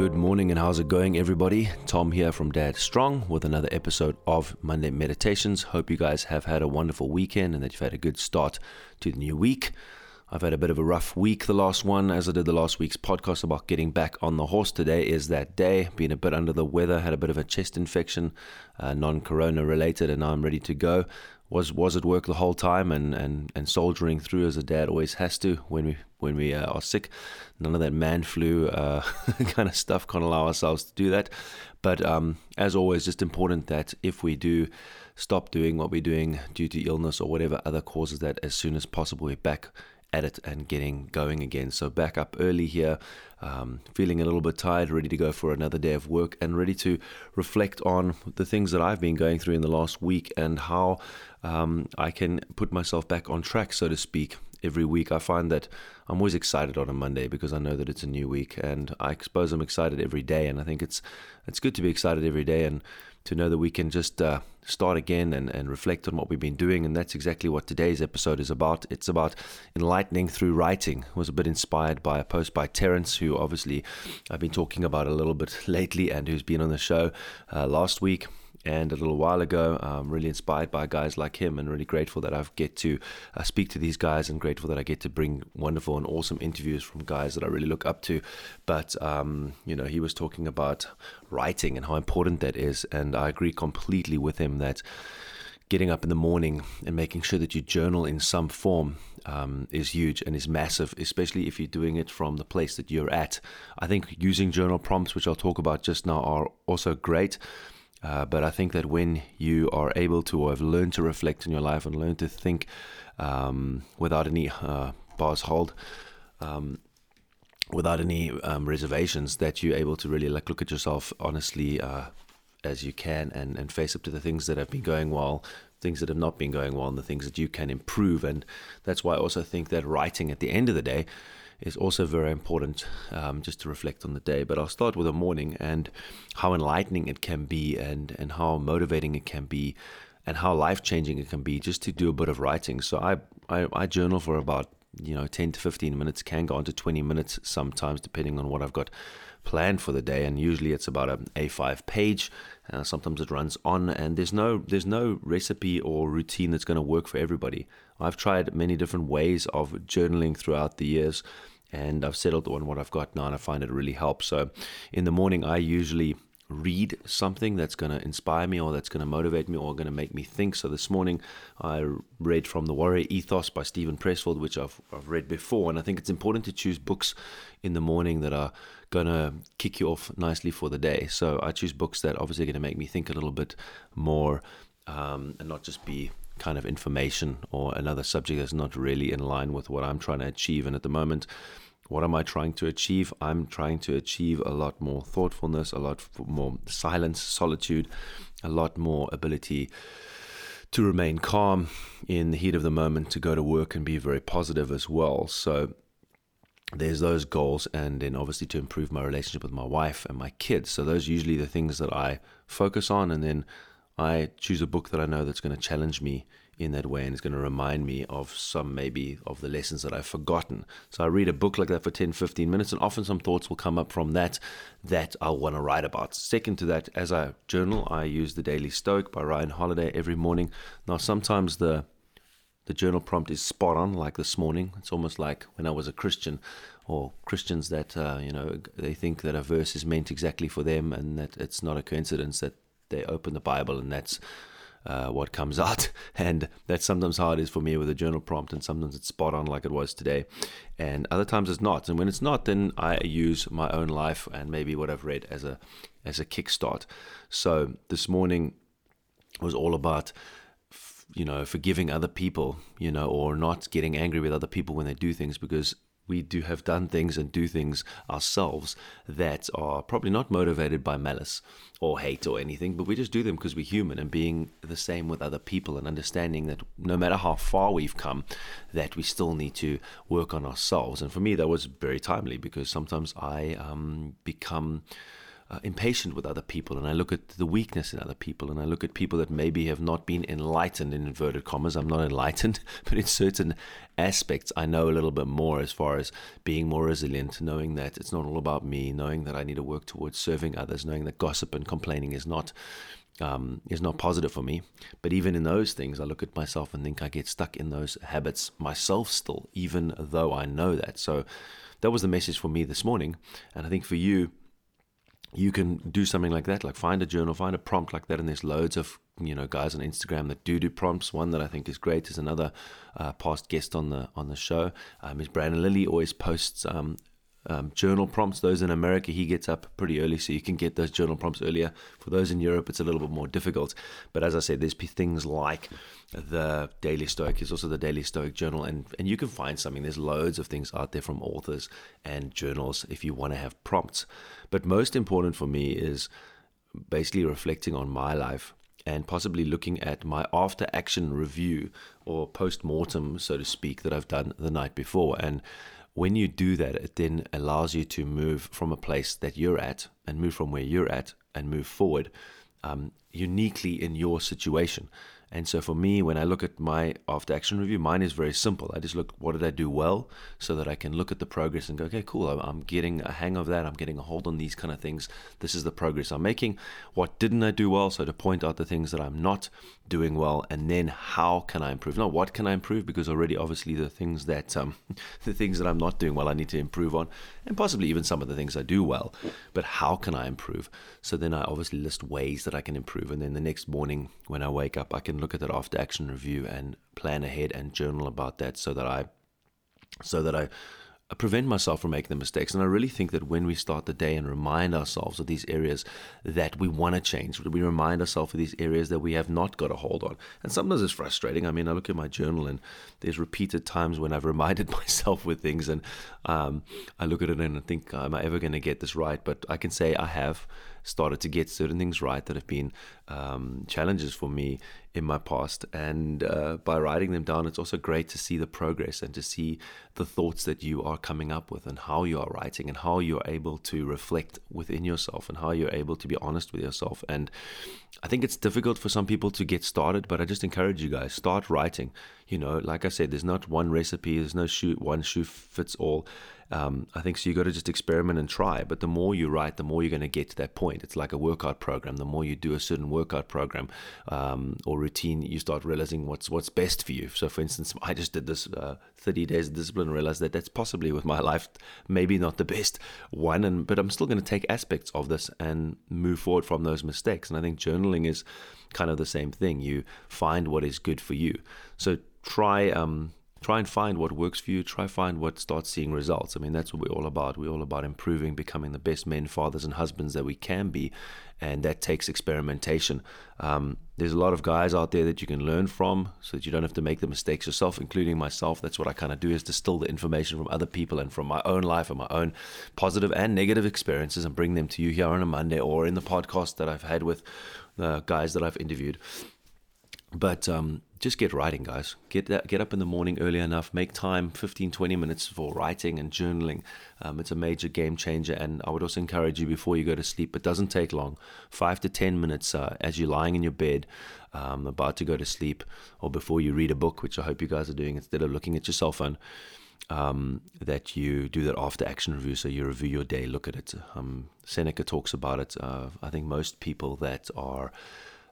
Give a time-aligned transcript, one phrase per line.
[0.00, 1.68] Good morning and how's it going, everybody?
[1.84, 5.62] Tom here from Dad Strong with another episode of Monday Meditations.
[5.62, 8.58] Hope you guys have had a wonderful weekend and that you've had a good start
[9.00, 9.72] to the new week.
[10.32, 12.52] I've had a bit of a rough week, the last one, as I did the
[12.54, 14.72] last week's podcast about getting back on the horse.
[14.72, 15.90] Today is that day.
[15.96, 18.32] Been a bit under the weather, had a bit of a chest infection,
[18.78, 21.04] uh, non corona related, and now I'm ready to go
[21.50, 24.88] was was at work the whole time and, and, and soldiering through as a dad
[24.88, 27.10] always has to when we when we uh, are sick.
[27.58, 29.02] None of that man flu uh,
[29.46, 31.30] kind of stuff can't allow ourselves to do that.
[31.82, 34.68] But um, as always, just important that if we do
[35.14, 38.76] stop doing what we're doing due to illness or whatever other causes that, as soon
[38.76, 39.68] as possible we're back
[40.12, 41.70] at it and getting going again.
[41.70, 42.98] So back up early here,
[43.40, 46.56] um, feeling a little bit tired, ready to go for another day of work, and
[46.56, 46.98] ready to
[47.36, 50.98] reflect on the things that I've been going through in the last week and how
[51.42, 54.36] um, I can put myself back on track, so to speak.
[54.62, 55.68] Every week, I find that
[56.08, 58.94] I'm always excited on a Monday because I know that it's a new week, and
[59.00, 60.46] I suppose I'm excited every day.
[60.46, 61.02] And I think it's
[61.46, 62.82] it's good to be excited every day and
[63.24, 66.40] to know that we can just uh, start again and, and reflect on what we've
[66.40, 66.84] been doing.
[66.84, 68.86] And that's exactly what today's episode is about.
[68.90, 69.34] It's about
[69.76, 71.00] enlightening through writing.
[71.00, 73.84] It was a bit inspired by a post by Terence, who obviously
[74.30, 77.12] I've been talking about a little bit lately and who's been on the show
[77.52, 78.26] uh, last week
[78.64, 79.78] and a little while ago.
[79.80, 82.98] I'm really inspired by guys like him and really grateful that I get to
[83.34, 86.38] uh, speak to these guys and grateful that I get to bring wonderful and awesome
[86.40, 88.20] interviews from guys that I really look up to.
[88.66, 90.86] But, um, you know, he was talking about
[91.30, 92.84] writing and how important that is.
[92.92, 94.82] And I agree completely with him that
[95.70, 99.68] getting up in the morning and making sure that you journal in some form um,
[99.70, 103.10] is huge and is massive, especially if you're doing it from the place that you're
[103.10, 103.40] at.
[103.78, 107.38] I think using journal prompts, which I'll talk about just now, are also great.
[108.02, 111.46] Uh, but I think that when you are able to or have learned to reflect
[111.46, 112.66] on your life and learn to think
[113.18, 115.74] um, without any uh, bars hold,
[116.40, 116.78] um,
[117.70, 122.06] without any um, reservations, that you're able to really like look at yourself honestly uh,
[122.64, 125.44] as you can and, and face up to the things that have been going well,
[125.80, 128.24] things that have not been going well, and the things that you can improve.
[128.24, 128.44] And
[128.84, 131.06] that's why I also think that writing at the end of the day
[131.60, 134.44] is also very important um, just to reflect on the day.
[134.44, 135.90] But I'll start with the morning and
[136.36, 139.74] how enlightening it can be and, and how motivating it can be
[140.26, 142.80] and how life changing it can be just to do a bit of writing.
[142.80, 143.16] So I,
[143.48, 144.68] I, I journal for about
[145.00, 148.48] you know 10 to 15 minutes can go on to 20 minutes sometimes depending on
[148.48, 148.90] what i've got
[149.44, 152.30] planned for the day and usually it's about an a5 page
[152.72, 156.76] uh, sometimes it runs on and there's no there's no recipe or routine that's going
[156.76, 157.66] to work for everybody
[158.00, 161.22] i've tried many different ways of journaling throughout the years
[161.72, 164.26] and I've settled on what I've got now, and I find it really helps.
[164.26, 164.50] So,
[164.92, 166.16] in the morning, I usually
[166.50, 169.86] read something that's going to inspire me or that's going to motivate me or going
[169.86, 170.56] to make me think.
[170.56, 171.20] So this morning
[171.60, 171.86] I
[172.18, 175.70] read from The Warrior Ethos by Steven Pressfield, which I've, I've read before.
[175.70, 177.14] And I think it's important to choose books
[177.62, 178.52] in the morning that are
[178.90, 181.06] going to kick you off nicely for the day.
[181.08, 183.54] So I choose books that obviously are going to make me think a little bit
[183.94, 184.42] more
[184.86, 189.20] um, and not just be kind of information or another subject that's not really in
[189.20, 190.66] line with what I'm trying to achieve.
[190.66, 191.28] And at the moment,
[191.88, 193.12] what am I trying to achieve?
[193.20, 197.86] I'm trying to achieve a lot more thoughtfulness, a lot more silence, solitude,
[198.42, 199.70] a lot more ability
[200.70, 201.68] to remain calm
[202.06, 204.88] in the heat of the moment, to go to work and be very positive as
[204.88, 205.26] well.
[205.26, 205.74] So
[206.72, 210.30] there's those goals, and then obviously to improve my relationship with my wife and my
[210.38, 210.70] kids.
[210.70, 213.44] So those are usually the things that I focus on, and then
[214.00, 216.24] I choose a book that I know that's going to challenge me
[216.56, 219.82] in that way and it's going to remind me of some maybe of the lessons
[219.82, 220.64] that I've forgotten.
[220.88, 223.50] So I read a book like that for 10, 15 minutes, and often some thoughts
[223.50, 224.38] will come up from that
[224.82, 226.14] that I'll want to write about.
[226.14, 230.16] Second to that, as I journal, I use the Daily Stoic by Ryan Holiday every
[230.16, 230.50] morning.
[230.88, 231.84] Now, sometimes the
[232.66, 234.72] the journal prompt is spot on, like this morning.
[234.78, 236.38] It's almost like when I was a Christian,
[236.86, 240.62] or Christians that uh, you know they think that a verse is meant exactly for
[240.62, 242.54] them, and that it's not a coincidence that
[242.90, 244.20] they open the Bible and that's
[244.86, 245.90] uh, what comes out.
[246.14, 249.08] And that's sometimes how it is for me with a journal prompt, and sometimes it's
[249.08, 250.26] spot on like it was today,
[250.78, 251.88] and other times it's not.
[251.88, 255.26] And when it's not, then I use my own life and maybe what I've read
[255.30, 255.58] as a
[256.04, 256.86] as a kickstart.
[257.28, 258.54] So this morning
[259.40, 260.12] was all about
[261.14, 264.86] you know forgiving other people you know or not getting angry with other people when
[264.86, 265.74] they do things because
[266.10, 268.76] we do have done things and do things ourselves
[269.08, 271.40] that are probably not motivated by malice
[271.80, 274.76] or hate or anything, but we just do them because we're human and being the
[274.76, 278.24] same with other people and understanding that no matter how far we've come,
[278.74, 279.78] that we still need to
[280.08, 281.00] work on ourselves.
[281.00, 284.82] And for me, that was very timely because sometimes I um, become
[285.50, 288.60] uh, impatient with other people and I look at the weakness in other people and
[288.60, 291.74] I look at people that maybe have not been enlightened in inverted commas.
[291.74, 293.54] I'm not enlightened, but in certain
[293.98, 296.12] aspects, I know a little bit more as far as
[296.44, 299.62] being more resilient, knowing that it's not all about me, knowing that I need to
[299.62, 302.52] work towards serving others, knowing that gossip and complaining is not.
[303.22, 304.62] Um, is not positive for me.
[305.02, 307.68] But even in those things, I look at myself and think I get stuck in
[307.68, 310.98] those habits myself still, even though I know that.
[310.98, 311.26] So
[311.82, 313.16] that was the message for me this morning.
[313.54, 314.30] And I think for you,
[315.32, 318.18] you can do something like that, like find a journal, find a prompt like that,
[318.18, 321.12] and there's loads of you know guys on Instagram that do do prompts.
[321.12, 322.52] One that I think is great is another
[322.96, 324.72] uh, past guest on the on the show.
[325.02, 326.96] Um, is Brandon Lilly always posts um,
[327.46, 328.40] um, journal prompts.
[328.40, 331.42] Those in America, he gets up pretty early, so you can get those journal prompts
[331.42, 331.72] earlier.
[331.98, 333.74] For those in Europe, it's a little bit more difficult.
[334.12, 335.68] But as I said, there's things like
[336.12, 337.38] the Daily Stoic.
[337.38, 339.82] There's also the Daily Stoic Journal, and and you can find something.
[339.82, 341.68] There's loads of things out there from authors
[342.04, 344.06] and journals if you want to have prompts.
[344.50, 346.08] But most important for me is
[346.88, 348.54] basically reflecting on my life
[348.86, 351.70] and possibly looking at my after action review
[352.04, 355.16] or post mortem, so to speak, that I've done the night before.
[355.20, 355.42] And
[355.94, 359.58] when you do that, it then allows you to move from a place that you're
[359.58, 362.10] at and move from where you're at and move forward
[362.62, 364.88] um, uniquely in your situation.
[365.32, 368.32] And so for me, when I look at my after action review, mine is very
[368.32, 368.70] simple.
[368.74, 371.26] I just look, what did I do well so that I can look at the
[371.26, 373.64] progress and go, okay, cool, I'm getting a hang of that.
[373.64, 375.08] I'm getting a hold on these kind of things.
[375.38, 376.58] This is the progress I'm making.
[376.94, 377.90] What didn't I do well?
[377.90, 379.48] So to point out the things that I'm not
[379.90, 381.98] doing well, and then how can I improve?
[381.98, 384.76] Not what can I improve, because already obviously the things that um,
[385.24, 387.08] the things that I'm not doing well, I need to improve on,
[387.44, 389.12] and possibly even some of the things I do well.
[389.52, 390.70] But how can I improve?
[391.02, 394.08] So then I obviously list ways that I can improve, and then the next morning
[394.26, 397.52] when I wake up, I can look at that after action review and plan ahead
[397.52, 399.06] and journal about that so that I
[400.02, 400.48] so that I
[401.16, 402.54] prevent myself from making the mistakes.
[402.54, 405.44] And I really think that when we start the day and remind ourselves of these
[405.48, 405.84] areas
[406.24, 409.56] that we want to change, we remind ourselves of these areas that we have not
[409.56, 410.16] got a hold on.
[410.42, 411.46] And sometimes it's frustrating.
[411.46, 412.60] I mean, I look at my journal and
[413.00, 415.82] there's repeated times when I've reminded myself with things and
[416.26, 416.62] um,
[416.98, 419.22] I look at it and I think, am I ever going to get this right?
[419.22, 420.46] But I can say I have
[420.82, 422.72] started to get certain things right that have been
[423.08, 424.58] um, challenges for me
[424.94, 425.64] in my past.
[425.72, 429.22] And uh, by writing them down, it's also great to see the progress and to
[429.22, 429.58] see
[429.94, 432.98] the thoughts that you are coming up with and how you are writing and how
[432.98, 437.04] you're able to reflect within yourself and how you're able to be honest with yourself.
[437.08, 437.30] And
[438.02, 440.88] I think it's difficult for some people to get started, but I just encourage you
[440.88, 441.92] guys start writing.
[442.28, 445.74] You know, like I said, there's not one recipe, there's no shoe, one shoe fits
[445.76, 446.06] all.
[446.50, 447.30] Um, I think so.
[447.30, 448.64] You got to just experiment and try.
[448.64, 450.82] But the more you write, the more you're going to get to that point.
[450.82, 451.96] It's like a workout program.
[451.96, 453.68] The more you do a certain workout program
[454.08, 457.08] um, or routine, you start realizing what's what's best for you.
[457.08, 460.48] So, for instance, I just did this uh, 30 days of discipline realized that that's
[460.48, 461.48] possibly with my life
[461.88, 462.78] maybe not the best
[463.10, 463.44] one.
[463.44, 466.84] And but I'm still going to take aspects of this and move forward from those
[466.84, 467.30] mistakes.
[467.30, 468.24] And I think journaling is
[468.72, 469.60] kind of the same thing.
[469.60, 471.38] You find what is good for you.
[471.76, 475.92] So try um, try and find what works for you try find what starts seeing
[475.92, 476.36] results.
[476.36, 477.38] I mean that's what we're all about.
[477.38, 480.92] We're all about improving becoming the best men fathers and husbands that we can be
[481.40, 483.02] and that takes experimentation.
[483.38, 486.44] Um, there's a lot of guys out there that you can learn from so that
[486.44, 488.60] you don't have to make the mistakes yourself including myself.
[488.60, 491.26] That's what i kind of do is distill the information from other people and from
[491.26, 492.34] my own life and my own
[492.76, 495.94] positive and negative experiences and bring them to you here on a monday or in
[495.94, 497.22] the podcast that i've had with
[497.76, 498.98] the guys that i've interviewed.
[500.12, 501.96] But um, just get writing, guys.
[502.10, 503.72] Get that, get up in the morning early enough.
[503.72, 506.60] Make time, 15, 20 minutes for writing and journaling.
[507.00, 508.34] Um, it's a major game changer.
[508.34, 510.36] And I would also encourage you before you go to sleep.
[510.36, 511.16] It doesn't take long,
[511.48, 513.86] five to 10 minutes uh, as you're lying in your bed,
[514.34, 515.64] um, about to go to sleep,
[516.00, 518.30] or before you read a book, which I hope you guys are doing instead of
[518.30, 519.16] looking at your cell phone.
[519.88, 522.36] Um, that you do that after action review.
[522.36, 523.74] So you review your day, look at it.
[523.96, 525.56] Um, Seneca talks about it.
[525.58, 527.72] Uh, I think most people that are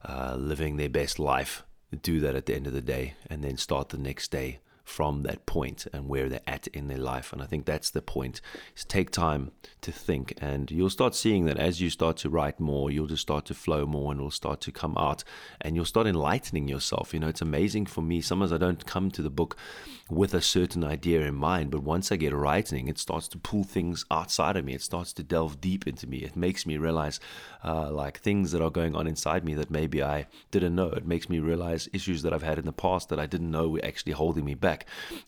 [0.05, 1.65] uh, living their best life
[1.97, 5.23] do that at the end of the day and then start the next day from
[5.23, 7.33] that point and where they're at in their life.
[7.33, 8.41] And I think that's the point
[8.75, 9.53] is take time
[9.83, 13.23] to think and you'll start seeing that as you start to write more, you'll just
[13.23, 15.25] start to flow more and it'll start to come out
[15.61, 17.13] and you'll start enlightening yourself.
[17.13, 18.21] You know, it's amazing for me.
[18.23, 19.57] Sometimes I don't come to the book
[20.11, 23.65] with a certain idea in mind, but once I get writing, it starts to pull
[23.65, 24.73] things outside of me.
[24.73, 26.19] It starts to delve deep into me.
[26.19, 27.21] It makes me realize
[27.63, 30.89] uh, like things that are going on inside me that maybe I didn't know.
[30.89, 33.69] It makes me realize issues that I've had in the past that I didn't know
[33.69, 34.78] were actually holding me back.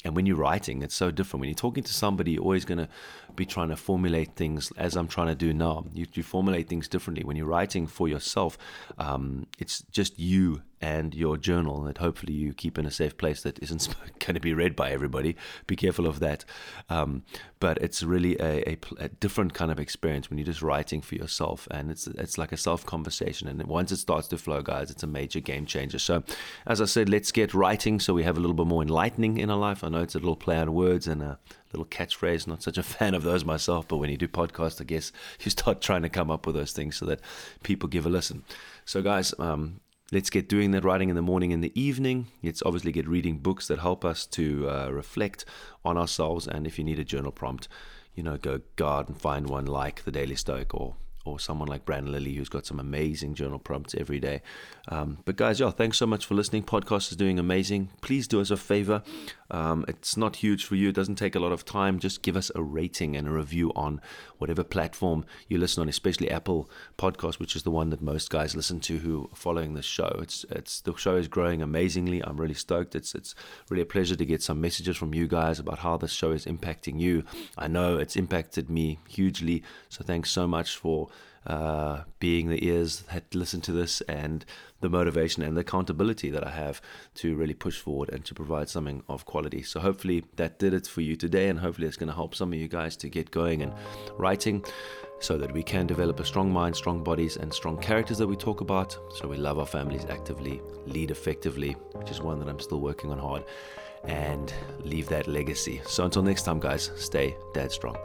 [0.05, 1.41] And when you're writing, it's so different.
[1.41, 2.89] When you're talking to somebody, you're always going to
[3.37, 5.85] be trying to formulate things as I'm trying to do now.
[5.95, 7.25] You, you formulate things differently.
[7.25, 8.59] When you're writing for yourself,
[8.99, 13.43] um, it's just you and your journal that hopefully you keep in a safe place
[13.43, 15.37] that isn't going to be read by everybody.
[15.67, 16.45] Be careful of that.
[16.89, 17.23] Um,
[17.59, 21.15] but it's really a, a, a, different kind of experience when you're just writing for
[21.15, 23.49] yourself, and it's it's like a self conversation.
[23.49, 25.99] And once it starts to flow, guys, it's a major game changer.
[25.99, 26.23] So,
[26.67, 29.51] as I said, let's get writing so we have a little bit more enlightening in
[29.51, 29.85] our life.
[29.85, 31.39] I know it's a little play on words and a
[31.73, 32.47] little catchphrase.
[32.47, 35.51] Not such a fan of those myself, but when you do podcasts, I guess you
[35.51, 37.21] start trying to come up with those things so that
[37.63, 38.45] people give a listen.
[38.87, 39.81] So, guys, um,
[40.13, 42.29] let's get doing that writing in the morning and the evening.
[42.43, 45.45] Let's obviously get reading books that help us to uh, reflect
[45.85, 46.47] on ourselves.
[46.47, 47.69] And if you need a journal prompt,
[48.15, 51.85] you know, go guard and find one like the Daily Stoic or or someone like
[51.85, 54.41] Brandon Lilly who's got some amazing journal prompts every day.
[54.89, 56.63] Um, but guys, yeah, thanks so much for listening.
[56.63, 57.91] Podcast is doing amazing.
[58.01, 59.03] Please do us a favor.
[59.51, 60.91] Um, it's not huge for you.
[60.91, 61.99] It doesn't take a lot of time.
[61.99, 64.01] Just give us a rating and a review on
[64.39, 68.55] whatever platform you listen on, especially Apple Podcast, which is the one that most guys
[68.55, 70.19] listen to who are following this show.
[70.23, 72.23] It's it's the show is growing amazingly.
[72.23, 72.95] I'm really stoked.
[72.95, 73.35] It's it's
[73.69, 76.47] really a pleasure to get some messages from you guys about how this show is
[76.47, 77.25] impacting you.
[77.59, 79.63] I know it's impacted me hugely.
[79.89, 81.09] So thanks so much for
[81.47, 84.45] uh, being the ears that listen to this and
[84.81, 86.83] the motivation and the accountability that I have
[87.17, 89.63] to really push forward and to provide something of quality.
[89.63, 92.53] So hopefully that did it for you today, and hopefully it's going to help some
[92.53, 93.73] of you guys to get going and
[94.19, 94.65] writing
[95.21, 98.37] so that we can develop a strong mind, strong bodies, and strong characters that we
[98.37, 98.97] talk about.
[99.17, 103.11] So we love our families actively, lead effectively, which is one that I'm still working
[103.11, 103.45] on hard,
[104.05, 105.83] and leave that legacy.
[105.87, 107.97] So until next time, guys, stay dad strong.